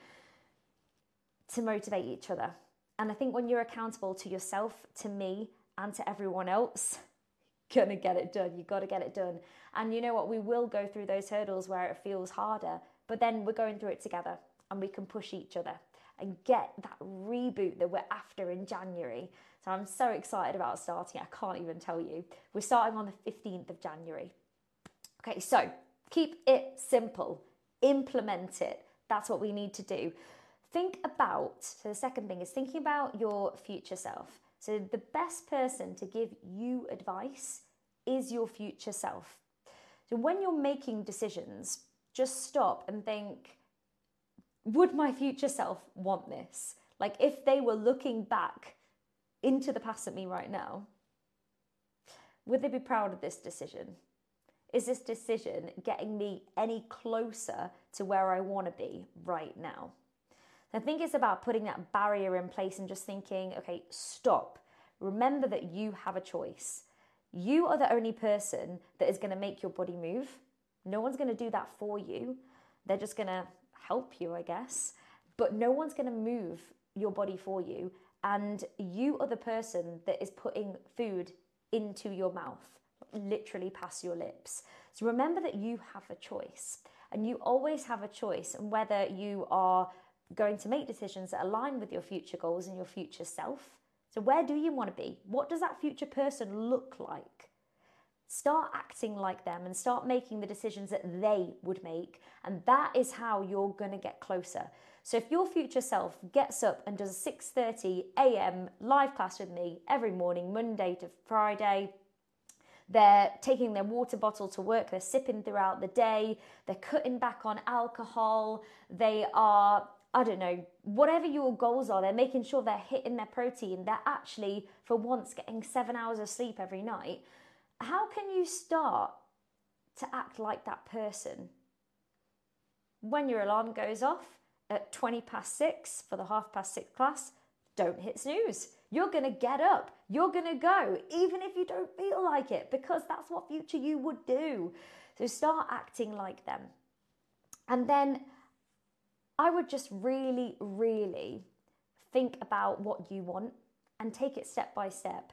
to 1.53 1.61
motivate 1.61 2.05
each 2.05 2.29
other. 2.29 2.51
And 2.99 3.09
I 3.09 3.13
think 3.13 3.33
when 3.33 3.47
you're 3.47 3.61
accountable 3.61 4.13
to 4.15 4.29
yourself, 4.29 4.73
to 4.99 5.09
me, 5.09 5.49
and 5.77 5.93
to 5.93 6.07
everyone 6.07 6.49
else, 6.49 6.99
you're 7.71 7.85
gonna 7.85 7.95
get 7.95 8.17
it 8.17 8.33
done. 8.33 8.51
You've 8.57 8.67
got 8.67 8.81
to 8.81 8.87
get 8.87 9.01
it 9.01 9.15
done. 9.15 9.39
And 9.73 9.95
you 9.95 10.01
know 10.01 10.13
what? 10.13 10.27
We 10.27 10.39
will 10.39 10.67
go 10.67 10.85
through 10.85 11.05
those 11.05 11.29
hurdles 11.29 11.69
where 11.69 11.85
it 11.85 11.97
feels 12.03 12.31
harder, 12.31 12.81
but 13.07 13.21
then 13.21 13.45
we're 13.45 13.53
going 13.53 13.79
through 13.79 13.89
it 13.89 14.03
together 14.03 14.37
and 14.69 14.81
we 14.81 14.89
can 14.89 15.05
push 15.05 15.33
each 15.33 15.55
other 15.55 15.79
and 16.21 16.35
get 16.43 16.71
that 16.81 16.97
reboot 17.01 17.79
that 17.79 17.89
we're 17.89 18.03
after 18.11 18.51
in 18.51 18.65
January. 18.65 19.29
So 19.63 19.71
I'm 19.71 19.85
so 19.85 20.09
excited 20.09 20.55
about 20.55 20.79
starting. 20.79 21.21
I 21.21 21.35
can't 21.35 21.59
even 21.61 21.79
tell 21.79 21.99
you. 21.99 22.23
We're 22.53 22.61
starting 22.61 22.97
on 22.97 23.05
the 23.05 23.31
15th 23.31 23.69
of 23.69 23.81
January. 23.81 24.31
Okay, 25.21 25.39
so 25.39 25.69
keep 26.09 26.41
it 26.47 26.73
simple, 26.77 27.43
implement 27.81 28.61
it. 28.61 28.85
That's 29.09 29.29
what 29.29 29.41
we 29.41 29.51
need 29.51 29.73
to 29.75 29.83
do. 29.83 30.13
Think 30.71 30.99
about, 31.03 31.55
so 31.63 31.89
the 31.89 31.95
second 31.95 32.27
thing 32.27 32.41
is 32.41 32.51
thinking 32.51 32.79
about 32.79 33.19
your 33.19 33.53
future 33.57 33.95
self. 33.95 34.39
So 34.59 34.79
the 34.91 35.01
best 35.13 35.49
person 35.49 35.95
to 35.95 36.05
give 36.05 36.29
you 36.43 36.87
advice 36.91 37.61
is 38.05 38.31
your 38.31 38.47
future 38.47 38.91
self. 38.91 39.37
So 40.09 40.15
when 40.15 40.41
you're 40.41 40.57
making 40.57 41.03
decisions, 41.03 41.79
just 42.13 42.43
stop 42.43 42.85
and 42.87 43.05
think, 43.05 43.58
would 44.73 44.93
my 44.93 45.11
future 45.11 45.49
self 45.49 45.79
want 45.95 46.29
this? 46.29 46.75
Like, 46.99 47.15
if 47.19 47.45
they 47.45 47.61
were 47.61 47.73
looking 47.73 48.23
back 48.23 48.75
into 49.41 49.71
the 49.71 49.79
past 49.79 50.07
at 50.07 50.15
me 50.15 50.25
right 50.25 50.51
now, 50.51 50.87
would 52.45 52.61
they 52.61 52.67
be 52.67 52.79
proud 52.79 53.13
of 53.13 53.21
this 53.21 53.37
decision? 53.37 53.95
Is 54.73 54.85
this 54.85 54.99
decision 54.99 55.71
getting 55.83 56.17
me 56.17 56.43
any 56.57 56.83
closer 56.89 57.71
to 57.93 58.05
where 58.05 58.31
I 58.31 58.39
want 58.39 58.67
to 58.67 58.71
be 58.71 59.05
right 59.23 59.55
now? 59.57 59.91
I 60.73 60.79
think 60.79 61.01
it's 61.01 61.15
about 61.15 61.41
putting 61.41 61.63
that 61.63 61.91
barrier 61.91 62.35
in 62.35 62.49
place 62.49 62.77
and 62.77 62.87
just 62.87 63.05
thinking, 63.05 63.53
okay, 63.57 63.83
stop. 63.89 64.59
Remember 64.99 65.47
that 65.47 65.71
you 65.71 65.95
have 66.03 66.15
a 66.15 66.21
choice. 66.21 66.83
You 67.31 67.65
are 67.67 67.77
the 67.77 67.91
only 67.91 68.11
person 68.11 68.79
that 68.99 69.09
is 69.09 69.17
going 69.17 69.31
to 69.31 69.35
make 69.35 69.63
your 69.63 69.71
body 69.71 69.95
move. 69.95 70.27
No 70.85 71.01
one's 71.01 71.17
going 71.17 71.29
to 71.29 71.43
do 71.43 71.49
that 71.49 71.69
for 71.79 71.97
you. 71.97 72.37
They're 72.85 72.97
just 72.97 73.17
going 73.17 73.27
to 73.27 73.47
help 73.89 74.13
you, 74.19 74.33
I 74.33 74.43
guess. 74.43 74.93
But 75.35 75.53
no 75.53 75.71
one's 75.71 75.93
going 75.93 76.05
to 76.05 76.31
move 76.31 76.61
your 76.95 77.11
body 77.11 77.37
for 77.37 77.61
you. 77.61 77.91
And 78.23 78.63
you 78.77 79.17
are 79.19 79.27
the 79.27 79.37
person 79.37 79.99
that 80.05 80.21
is 80.21 80.29
putting 80.29 80.75
food 80.95 81.31
into 81.71 82.09
your 82.09 82.31
mouth, 82.33 82.67
literally 83.13 83.69
past 83.69 84.03
your 84.03 84.15
lips. 84.15 84.63
So 84.93 85.05
remember 85.05 85.41
that 85.41 85.55
you 85.55 85.79
have 85.93 86.03
a 86.09 86.15
choice. 86.15 86.79
And 87.11 87.27
you 87.27 87.35
always 87.41 87.85
have 87.85 88.03
a 88.03 88.07
choice. 88.07 88.55
And 88.55 88.69
whether 88.69 89.05
you 89.07 89.47
are 89.49 89.89
going 90.35 90.57
to 90.57 90.69
make 90.69 90.87
decisions 90.87 91.31
that 91.31 91.43
align 91.43 91.79
with 91.79 91.91
your 91.91 92.01
future 92.01 92.37
goals 92.37 92.67
and 92.67 92.77
your 92.77 92.85
future 92.85 93.25
self. 93.25 93.71
So, 94.11 94.21
where 94.21 94.45
do 94.45 94.55
you 94.55 94.71
want 94.71 94.95
to 94.95 95.01
be? 95.01 95.17
What 95.27 95.49
does 95.49 95.59
that 95.59 95.79
future 95.79 96.05
person 96.05 96.69
look 96.69 96.95
like? 96.99 97.48
Start 98.31 98.69
acting 98.75 99.15
like 99.15 99.43
them 99.43 99.65
and 99.65 99.75
start 99.75 100.05
making 100.05 100.39
the 100.39 100.45
decisions 100.45 100.91
that 100.91 101.19
they 101.19 101.55
would 101.63 101.83
make. 101.83 102.21
And 102.45 102.61
that 102.67 102.95
is 102.95 103.13
how 103.13 103.41
you're 103.41 103.73
going 103.73 103.89
to 103.89 103.97
get 103.97 104.19
closer. 104.19 104.69
So 105.01 105.17
if 105.17 105.31
your 105.31 105.47
future 105.47 105.81
self 105.81 106.15
gets 106.31 106.61
up 106.61 106.83
and 106.85 106.95
does 106.95 107.09
a 107.09 107.31
6:30 107.31 108.03
a.m. 108.19 108.69
live 108.79 109.15
class 109.15 109.39
with 109.39 109.49
me 109.49 109.79
every 109.89 110.11
morning, 110.11 110.53
Monday 110.53 110.95
to 110.99 111.09
Friday, 111.25 111.89
they're 112.87 113.31
taking 113.41 113.73
their 113.73 113.83
water 113.83 114.15
bottle 114.15 114.47
to 114.49 114.61
work, 114.61 114.91
they're 114.91 115.01
sipping 115.01 115.41
throughout 115.41 115.81
the 115.81 115.87
day, 115.87 116.37
they're 116.67 116.75
cutting 116.75 117.17
back 117.17 117.39
on 117.45 117.59
alcohol, 117.65 118.63
they 118.91 119.25
are 119.33 119.89
I 120.13 120.23
don't 120.23 120.39
know, 120.39 120.63
whatever 120.83 121.25
your 121.25 121.55
goals 121.57 121.89
are, 121.89 121.99
they're 122.01 122.13
making 122.13 122.43
sure 122.43 122.61
they're 122.61 122.77
hitting 122.77 123.15
their 123.15 123.27
protein, 123.27 123.85
they're 123.85 123.99
actually, 124.05 124.67
for 124.83 124.95
once, 124.97 125.35
getting 125.35 125.61
seven 125.63 125.95
hours 125.95 126.19
of 126.19 126.29
sleep 126.29 126.59
every 126.59 126.81
night 126.83 127.21
how 127.79 128.07
can 128.09 128.29
you 128.29 128.45
start 128.45 129.11
to 129.97 130.07
act 130.13 130.39
like 130.39 130.65
that 130.65 130.85
person? 130.85 131.49
When 133.01 133.29
your 133.29 133.41
alarm 133.41 133.73
goes 133.73 134.03
off 134.03 134.25
at 134.69 134.91
20 134.91 135.21
past 135.21 135.57
six 135.57 136.03
for 136.09 136.17
the 136.17 136.25
half 136.25 136.51
past 136.51 136.73
six 136.73 136.95
class, 136.95 137.31
don't 137.75 137.99
hit 137.99 138.19
snooze. 138.19 138.69
You're 138.91 139.09
going 139.09 139.23
to 139.23 139.31
get 139.31 139.61
up. 139.61 139.91
You're 140.09 140.31
going 140.31 140.45
to 140.45 140.55
go, 140.55 140.97
even 141.15 141.41
if 141.41 141.55
you 141.55 141.65
don't 141.65 141.95
feel 141.95 142.23
like 142.23 142.51
it, 142.51 142.71
because 142.71 143.03
that's 143.07 143.29
what 143.29 143.47
future 143.47 143.77
you 143.77 143.97
would 143.99 144.25
do. 144.25 144.73
So 145.17 145.27
start 145.27 145.67
acting 145.69 146.15
like 146.15 146.45
them. 146.45 146.61
And 147.67 147.87
then 147.87 148.21
I 149.37 149.49
would 149.49 149.69
just 149.69 149.87
really, 149.91 150.55
really 150.59 151.43
think 152.11 152.37
about 152.41 152.81
what 152.81 153.11
you 153.11 153.21
want 153.21 153.53
and 153.99 154.13
take 154.13 154.37
it 154.37 154.47
step 154.47 154.73
by 154.73 154.89
step 154.89 155.31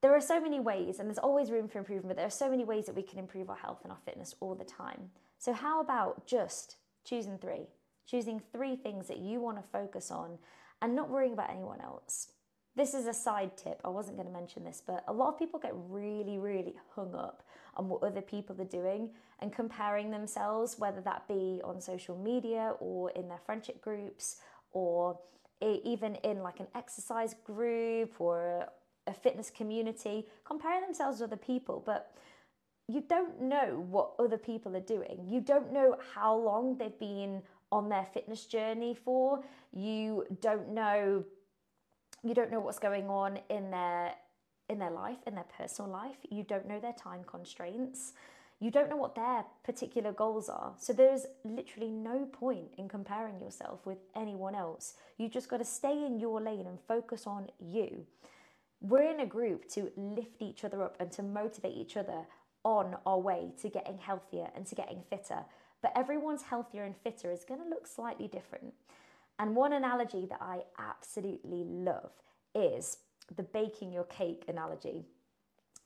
there 0.00 0.14
are 0.14 0.20
so 0.20 0.40
many 0.40 0.60
ways, 0.60 0.98
and 0.98 1.08
there's 1.08 1.18
always 1.18 1.50
room 1.50 1.68
for 1.68 1.78
improvement, 1.78 2.08
but 2.08 2.16
there 2.16 2.26
are 2.26 2.30
so 2.30 2.48
many 2.48 2.64
ways 2.64 2.86
that 2.86 2.94
we 2.94 3.02
can 3.02 3.18
improve 3.18 3.50
our 3.50 3.56
health 3.56 3.80
and 3.82 3.92
our 3.92 3.98
fitness 4.04 4.34
all 4.40 4.54
the 4.54 4.64
time. 4.64 5.10
So, 5.38 5.52
how 5.52 5.80
about 5.80 6.26
just 6.26 6.76
choosing 7.04 7.38
three? 7.38 7.66
Choosing 8.06 8.40
three 8.52 8.76
things 8.76 9.08
that 9.08 9.18
you 9.18 9.40
want 9.40 9.56
to 9.56 9.62
focus 9.70 10.10
on 10.10 10.38
and 10.80 10.94
not 10.94 11.10
worrying 11.10 11.32
about 11.32 11.50
anyone 11.50 11.80
else. 11.80 12.28
This 12.76 12.94
is 12.94 13.06
a 13.06 13.12
side 13.12 13.56
tip. 13.56 13.80
I 13.84 13.88
wasn't 13.88 14.16
going 14.16 14.28
to 14.28 14.32
mention 14.32 14.62
this, 14.62 14.80
but 14.86 15.02
a 15.08 15.12
lot 15.12 15.30
of 15.30 15.38
people 15.38 15.58
get 15.58 15.72
really, 15.74 16.38
really 16.38 16.76
hung 16.94 17.12
up 17.14 17.42
on 17.76 17.88
what 17.88 18.04
other 18.04 18.20
people 18.20 18.60
are 18.60 18.64
doing 18.64 19.10
and 19.40 19.52
comparing 19.52 20.12
themselves, 20.12 20.78
whether 20.78 21.00
that 21.00 21.26
be 21.26 21.60
on 21.64 21.80
social 21.80 22.16
media 22.16 22.74
or 22.78 23.10
in 23.10 23.28
their 23.28 23.40
friendship 23.44 23.80
groups 23.80 24.36
or 24.70 25.18
even 25.60 26.14
in 26.16 26.42
like 26.42 26.60
an 26.60 26.68
exercise 26.76 27.34
group 27.44 28.20
or 28.20 28.68
a 29.08 29.14
fitness 29.14 29.50
community, 29.50 30.26
comparing 30.44 30.82
themselves 30.82 31.18
to 31.18 31.24
other 31.24 31.36
people, 31.36 31.82
but 31.84 32.14
you 32.88 33.02
don't 33.06 33.40
know 33.40 33.84
what 33.90 34.12
other 34.18 34.38
people 34.38 34.74
are 34.76 34.80
doing. 34.80 35.26
You 35.26 35.40
don't 35.40 35.72
know 35.72 35.96
how 36.14 36.36
long 36.36 36.78
they've 36.78 36.98
been 36.98 37.42
on 37.70 37.88
their 37.88 38.06
fitness 38.14 38.46
journey 38.46 38.94
for. 38.94 39.42
You 39.72 40.24
don't 40.40 40.70
know 40.70 41.24
you 42.24 42.34
don't 42.34 42.50
know 42.50 42.60
what's 42.60 42.78
going 42.78 43.08
on 43.08 43.38
in 43.48 43.70
their 43.70 44.14
in 44.68 44.78
their 44.78 44.90
life, 44.90 45.18
in 45.26 45.34
their 45.34 45.46
personal 45.56 45.90
life. 45.90 46.16
You 46.30 46.42
don't 46.42 46.68
know 46.68 46.78
their 46.78 46.92
time 46.92 47.24
constraints. 47.26 48.12
You 48.60 48.70
don't 48.70 48.90
know 48.90 48.96
what 48.96 49.14
their 49.14 49.44
particular 49.64 50.12
goals 50.12 50.48
are. 50.48 50.74
So 50.78 50.92
there's 50.92 51.26
literally 51.44 51.90
no 51.90 52.26
point 52.26 52.74
in 52.76 52.88
comparing 52.88 53.40
yourself 53.40 53.86
with 53.86 53.98
anyone 54.16 54.54
else. 54.54 54.94
You 55.16 55.28
just 55.28 55.48
got 55.48 55.58
to 55.58 55.64
stay 55.64 56.04
in 56.04 56.18
your 56.18 56.40
lane 56.40 56.66
and 56.66 56.78
focus 56.86 57.26
on 57.26 57.48
you. 57.60 58.04
We're 58.80 59.10
in 59.10 59.20
a 59.20 59.26
group 59.26 59.68
to 59.70 59.90
lift 59.96 60.40
each 60.40 60.64
other 60.64 60.82
up 60.82 60.96
and 61.00 61.10
to 61.12 61.22
motivate 61.22 61.76
each 61.76 61.96
other 61.96 62.26
on 62.64 62.96
our 63.06 63.18
way 63.18 63.52
to 63.62 63.68
getting 63.68 63.98
healthier 63.98 64.48
and 64.54 64.66
to 64.66 64.74
getting 64.74 65.02
fitter. 65.08 65.44
but 65.80 65.92
everyone's 65.94 66.42
healthier 66.42 66.82
and 66.82 66.96
fitter 66.96 67.30
is 67.30 67.44
going 67.44 67.60
to 67.62 67.68
look 67.68 67.86
slightly 67.86 68.26
different. 68.26 68.74
And 69.38 69.54
one 69.54 69.72
analogy 69.72 70.26
that 70.26 70.42
I 70.42 70.62
absolutely 70.76 71.62
love 71.64 72.10
is 72.52 72.98
the 73.36 73.44
baking 73.44 73.92
your 73.92 74.04
cake 74.04 74.44
analogy. 74.48 75.04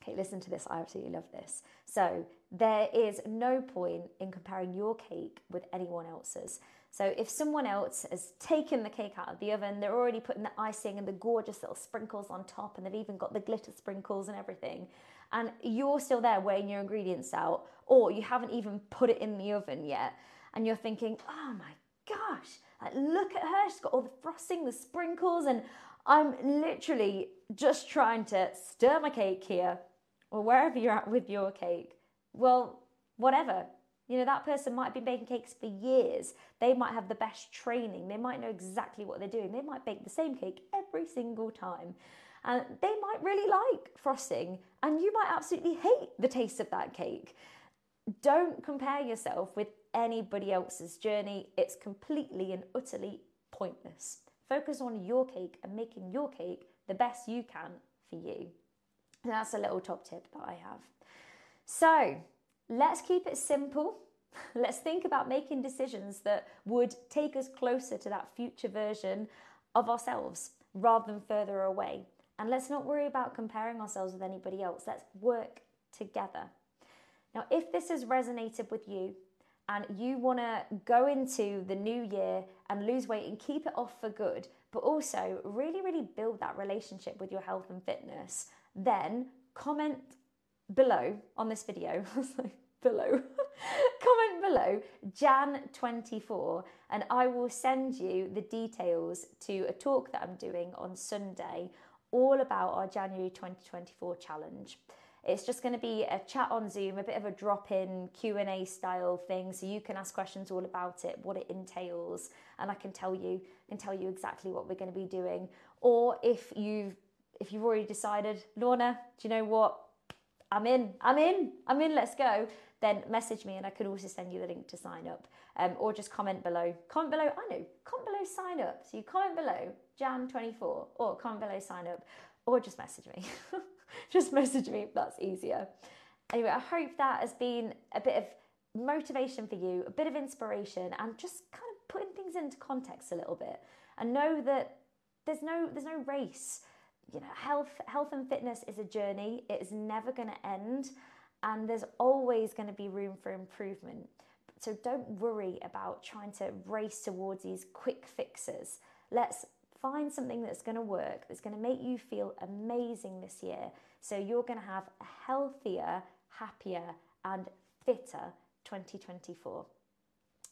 Okay, 0.03 0.17
listen 0.17 0.41
to 0.41 0.51
this. 0.51 0.67
I 0.71 0.81
absolutely 0.81 1.13
love 1.13 1.31
this. 1.31 1.63
So, 1.85 2.27
there 2.51 2.89
is 2.95 3.21
no 3.27 3.61
point 3.61 4.05
in 4.19 4.31
comparing 4.31 4.75
your 4.75 4.95
cake 4.97 5.41
with 5.51 5.65
anyone 5.73 6.07
else's. 6.07 6.61
So, 6.93 7.15
if 7.17 7.31
someone 7.31 7.67
else 7.67 8.05
has 8.11 8.35
taken 8.39 8.83
the 8.83 8.91
cake 8.91 9.15
out 9.17 9.31
of 9.31 9.41
the 9.41 9.53
oven, 9.53 9.81
they're 9.81 9.97
already 9.97 10.21
putting 10.21 10.43
the 10.43 10.53
icing 10.59 10.99
and 10.99 11.09
the 11.09 11.13
gorgeous 11.13 11.63
little 11.63 11.75
sprinkles 11.75 12.27
on 12.29 12.45
top, 12.45 12.77
and 12.77 12.85
they've 12.85 12.95
even 12.95 13.17
got 13.17 13.33
the 13.33 13.41
glitter 13.41 13.73
sprinkles 13.75 14.29
and 14.29 14.37
everything, 14.37 14.87
and 15.33 15.51
you're 15.63 15.99
still 15.99 16.21
there 16.21 16.39
weighing 16.39 16.69
your 16.69 16.81
ingredients 16.81 17.33
out, 17.33 17.63
or 17.87 18.11
you 18.11 18.21
haven't 18.21 18.51
even 18.51 18.79
put 18.91 19.09
it 19.09 19.17
in 19.23 19.39
the 19.39 19.53
oven 19.53 19.87
yet, 19.87 20.13
and 20.53 20.67
you're 20.67 20.77
thinking, 20.77 21.17
oh 21.31 21.55
my 21.55 21.73
gosh, 22.07 22.59
like, 22.83 22.95
look 22.95 23.35
at 23.35 23.43
her, 23.43 23.71
she's 23.71 23.81
got 23.81 23.95
all 23.95 24.03
the 24.03 24.11
frosting, 24.21 24.67
the 24.67 24.73
sprinkles, 24.73 25.47
and 25.47 25.63
I'm 26.05 26.61
literally 26.61 27.29
just 27.55 27.89
trying 27.89 28.27
to 28.27 28.51
stir 28.55 29.01
my 29.01 29.09
cake 29.09 29.45
here 29.45 29.79
or 30.31 30.43
wherever 30.43 30.79
you're 30.79 30.93
at 30.93 31.09
with 31.09 31.31
your 31.31 31.53
cake. 31.53 31.95
Well, 32.35 32.81
whatever. 33.17 33.65
You 34.09 34.19
know, 34.19 34.25
that 34.25 34.45
person 34.45 34.75
might 34.75 34.87
have 34.87 34.95
been 34.95 35.05
baking 35.05 35.27
cakes 35.27 35.55
for 35.59 35.67
years. 35.67 36.35
They 36.61 36.75
might 36.75 36.93
have 36.93 37.09
the 37.09 37.15
best 37.15 37.53
training. 37.53 38.09
They 38.09 38.17
might 38.17 38.41
know 38.41 38.51
exactly 38.51 39.05
what 39.05 39.21
they're 39.21 39.29
doing. 39.29 39.53
They 39.53 39.63
might 39.63 39.85
bake 39.85 40.05
the 40.05 40.11
same 40.11 40.37
cake 40.37 40.63
every 40.75 41.07
single 41.07 41.51
time. 41.51 41.95
And 42.45 42.65
they 42.81 42.93
might 43.01 43.23
really 43.23 43.49
like 43.49 43.97
frosting, 43.97 44.59
and 44.83 45.01
you 45.01 45.13
might 45.13 45.29
absolutely 45.31 45.75
hate 45.75 46.11
the 46.19 46.27
taste 46.27 46.59
of 46.59 46.69
that 46.71 46.93
cake. 46.93 47.37
Don't 48.21 48.65
compare 48.65 49.01
yourself 49.01 49.55
with 49.57 49.69
anybody 49.95 50.53
else's 50.53 50.97
journey. 50.97 51.51
It's 51.57 51.77
completely 51.77 52.53
and 52.53 52.65
utterly 52.75 53.21
pointless. 53.53 54.19
Focus 54.49 54.81
on 54.81 55.05
your 55.05 55.25
cake 55.25 55.59
and 55.63 55.77
making 55.77 56.11
your 56.11 56.29
cake 56.29 56.67
the 56.89 56.95
best 56.95 57.29
you 57.29 57.45
can 57.45 57.71
for 58.11 58.17
you. 58.17 58.49
And 59.23 59.33
that's 59.33 59.55
a 59.55 59.59
little 59.59 59.81
top 59.81 60.05
tip 60.05 60.27
that 60.33 60.43
I 60.45 60.55
have. 60.55 60.81
So 61.65 62.17
let's 62.79 63.01
keep 63.01 63.27
it 63.27 63.37
simple. 63.37 63.99
Let's 64.55 64.79
think 64.79 65.05
about 65.05 65.29
making 65.29 65.61
decisions 65.61 66.21
that 66.21 66.49
would 66.65 66.95
take 67.11 67.37
us 67.37 67.49
closer 67.49 67.99
to 67.99 68.09
that 68.09 68.35
future 68.35 68.69
version 68.69 69.29
of 69.75 69.91
ourselves 69.91 70.53
rather 70.75 71.13
than 71.13 71.21
further 71.21 71.63
away. 71.63 72.07
And 72.39 72.49
let's 72.51 72.71
not 72.71 72.85
worry 72.85 73.07
about 73.07 73.35
comparing 73.35 73.81
ourselves 73.81 74.15
with 74.15 74.23
anybody 74.23 74.63
else. 74.63 74.85
Let's 74.87 75.05
work 75.21 75.61
together. 75.97 76.45
Now, 77.35 77.45
if 77.51 77.71
this 77.73 77.89
has 77.91 78.05
resonated 78.05 78.71
with 78.71 78.89
you 78.89 79.15
and 79.69 79.87
you 79.97 80.19
want 80.19 80.39
to 80.39 80.65
go 80.85 81.07
into 81.07 81.65
the 81.67 81.77
new 81.77 82.09
year 82.11 82.45
and 82.69 82.87
lose 82.87 83.07
weight 83.07 83.27
and 83.27 83.39
keep 83.39 83.67
it 83.67 83.73
off 83.77 84.01
for 84.01 84.11
good, 84.11 84.49
but 84.73 84.81
also 84.81 85.41
really, 85.45 85.83
really 85.83 86.07
build 86.17 86.41
that 86.41 86.57
relationship 86.57 87.21
with 87.21 87.31
your 87.31 87.43
health 87.43 87.71
and 87.71 87.83
fitness, 87.85 88.47
then 88.75 89.27
comment 89.55 89.99
below 90.75 91.17
on 91.37 91.49
this 91.49 91.63
video. 91.63 92.05
below. 92.83 93.23
comment 94.03 94.43
below 94.43 94.83
Jan24 95.17 96.65
and 96.91 97.05
I 97.11 97.27
will 97.27 97.49
send 97.49 97.95
you 97.95 98.31
the 98.33 98.41
details 98.41 99.27
to 99.47 99.65
a 99.69 99.73
talk 99.73 100.13
that 100.13 100.23
I'm 100.23 100.37
doing 100.37 100.73
on 100.77 100.97
Sunday 100.97 101.71
all 102.11 102.41
about 102.41 102.75
our 102.75 102.87
January 102.87 103.31
2024 103.31 104.17
challenge. 104.17 104.79
It's 105.25 105.47
just 105.47 105.63
going 105.63 105.73
to 105.73 105.81
be 105.81 106.03
a 106.03 106.21
chat 106.27 106.51
on 106.51 106.69
Zoom, 106.69 106.99
a 106.99 107.05
bit 107.05 107.17
of 107.17 107.25
a 107.25 107.31
drop-in 107.31 108.09
Q&A 108.13 108.65
style 108.65 109.17
thing 109.17 109.53
so 109.53 109.67
you 109.67 109.81
can 109.81 109.97
ask 109.97 110.13
questions 110.13 110.51
all 110.51 110.65
about 110.65 111.05
it, 111.05 111.19
what 111.23 111.37
it 111.37 111.47
entails, 111.49 112.31
and 112.59 112.71
I 112.71 112.75
can 112.75 112.93
tell 112.93 113.15
you 113.15 113.41
can 113.69 113.79
tell 113.79 113.95
you 113.95 114.09
exactly 114.09 114.51
what 114.51 114.69
we're 114.69 114.75
going 114.75 114.93
to 114.93 114.99
be 114.99 115.07
doing. 115.07 115.49
Or 115.81 116.19
if 116.23 116.53
you've 116.57 116.97
if 117.41 117.53
you've 117.53 117.65
already 117.65 117.85
decided, 117.85 118.43
Lorna, 118.57 118.99
do 119.19 119.29
you 119.29 119.35
know 119.35 119.45
what? 119.45 119.79
I'm 120.51 120.67
in, 120.67 120.93
I'm 121.01 121.17
in, 121.17 121.53
I'm 121.67 121.81
in, 121.81 121.95
let's 121.95 122.15
go, 122.15 122.47
then 122.83 123.03
message 123.09 123.47
me 123.47 123.57
and 123.57 123.65
I 123.65 123.71
could 123.71 123.87
also 123.87 124.09
send 124.09 124.33
you 124.33 124.41
the 124.41 124.47
link 124.47 124.69
to 124.69 124.77
sign 124.77 125.09
up. 125.09 125.27
Um, 125.57 125.73
or 125.79 125.93
just 125.93 126.11
comment 126.11 126.43
below. 126.43 126.75
Comment 126.89 127.11
below, 127.11 127.25
I 127.25 127.55
know, 127.55 127.67
comment 127.85 128.07
below, 128.07 128.25
sign 128.25 128.61
up. 128.61 128.85
So 128.91 128.99
you 128.99 129.03
comment 129.03 129.37
below, 129.37 129.73
Jan24, 129.99 130.87
or 130.97 131.17
comment 131.17 131.41
below, 131.41 131.61
sign 131.61 131.87
up, 131.87 132.05
or 132.45 132.61
just 132.61 132.77
message 132.77 133.07
me. 133.07 133.25
just 134.11 134.33
message 134.33 134.69
me 134.69 134.87
that's 134.95 135.19
easier. 135.21 135.67
Anyway, 136.33 136.51
I 136.51 136.59
hope 136.59 136.97
that 136.99 137.21
has 137.21 137.33
been 137.35 137.75
a 137.95 138.01
bit 138.01 138.17
of 138.17 138.25
motivation 138.75 139.47
for 139.47 139.55
you, 139.55 139.85
a 139.87 139.91
bit 139.91 140.07
of 140.07 140.17
inspiration, 140.17 140.95
and 140.99 141.17
just 141.19 141.51
kind 141.53 141.65
of 141.77 141.89
putting 141.89 142.13
things 142.15 142.37
into 142.37 142.57
context 142.57 143.13
a 143.13 143.15
little 143.15 143.37
bit. 143.37 143.61
And 143.99 144.13
know 144.13 144.43
that 144.43 144.79
there's 145.27 145.43
no 145.43 145.69
there's 145.73 145.85
no 145.85 146.03
race. 146.07 146.61
You 147.13 147.21
know, 147.21 147.27
health 147.35 147.71
health 147.87 148.13
and 148.13 148.29
fitness 148.29 148.65
is 148.67 148.79
a 148.79 148.85
journey. 148.85 149.45
It 149.51 149.61
is 149.61 149.71
never 149.71 150.13
going 150.13 150.29
to 150.29 150.47
end, 150.47 150.91
and 151.43 151.69
there's 151.69 151.85
always 151.99 152.55
going 152.55 152.69
to 152.69 152.73
be 152.75 152.89
room 152.89 153.17
for 153.23 153.33
improvement. 153.33 154.09
So 154.61 154.79
don't 154.85 155.09
worry 155.19 155.59
about 155.63 156.05
trying 156.05 156.33
to 156.33 156.53
race 156.67 157.01
towards 157.01 157.43
these 157.43 157.67
quick 157.73 158.07
fixes. 158.07 158.79
Let's 159.11 159.45
find 159.81 160.13
something 160.13 160.43
that's 160.43 160.63
going 160.63 160.77
to 160.77 160.83
work, 160.83 161.27
that's 161.29 161.41
going 161.41 161.57
to 161.57 161.61
make 161.61 161.83
you 161.83 161.99
feel 161.99 162.35
amazing 162.41 163.21
this 163.21 163.43
year. 163.43 163.73
So 164.01 164.17
you're 164.17 164.45
going 164.45 164.61
to 164.61 164.67
have 164.67 164.85
a 165.01 165.05
healthier, 165.27 166.03
happier, 166.39 166.95
and 167.25 167.47
fitter 167.85 168.33
2024. 168.65 169.67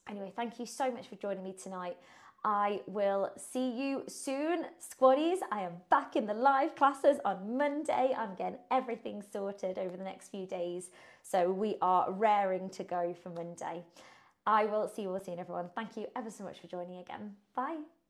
Anyway, 0.09 0.33
thank 0.35 0.59
you 0.59 0.67
so 0.67 0.91
much 0.91 1.07
for 1.07 1.15
joining 1.17 1.45
me 1.45 1.53
tonight. 1.53 1.97
I 2.43 2.81
will 2.87 3.31
see 3.37 3.71
you 3.71 4.05
soon, 4.09 4.65
squaddies. 4.81 5.39
I 5.53 5.61
am 5.61 5.75
back 5.91 6.17
in 6.17 6.27
the 6.27 6.35
live 6.35 6.75
classes 6.75 7.19
on 7.25 7.57
Monday. 7.57 8.15
I'm 8.17 8.35
getting 8.35 8.59
everything 8.71 9.23
sorted 9.31 9.79
over 9.79 9.97
the 9.97 10.05
next 10.05 10.29
few 10.29 10.47
days. 10.47 10.91
So 11.23 11.51
we 11.51 11.77
are 11.83 12.11
raring 12.11 12.71
to 12.71 12.85
go 12.85 13.15
for 13.23 13.29
Monday. 13.31 13.85
I 14.47 14.65
will 14.65 14.89
see 14.89 15.03
you 15.03 15.11
all 15.11 15.21
soon, 15.21 15.39
everyone. 15.39 15.69
Thank 15.75 15.97
you 15.97 16.07
ever 16.17 16.31
so 16.31 16.45
much 16.45 16.61
for 16.61 16.67
joining 16.67 16.99
again. 16.99 17.37
Bye. 17.55 17.81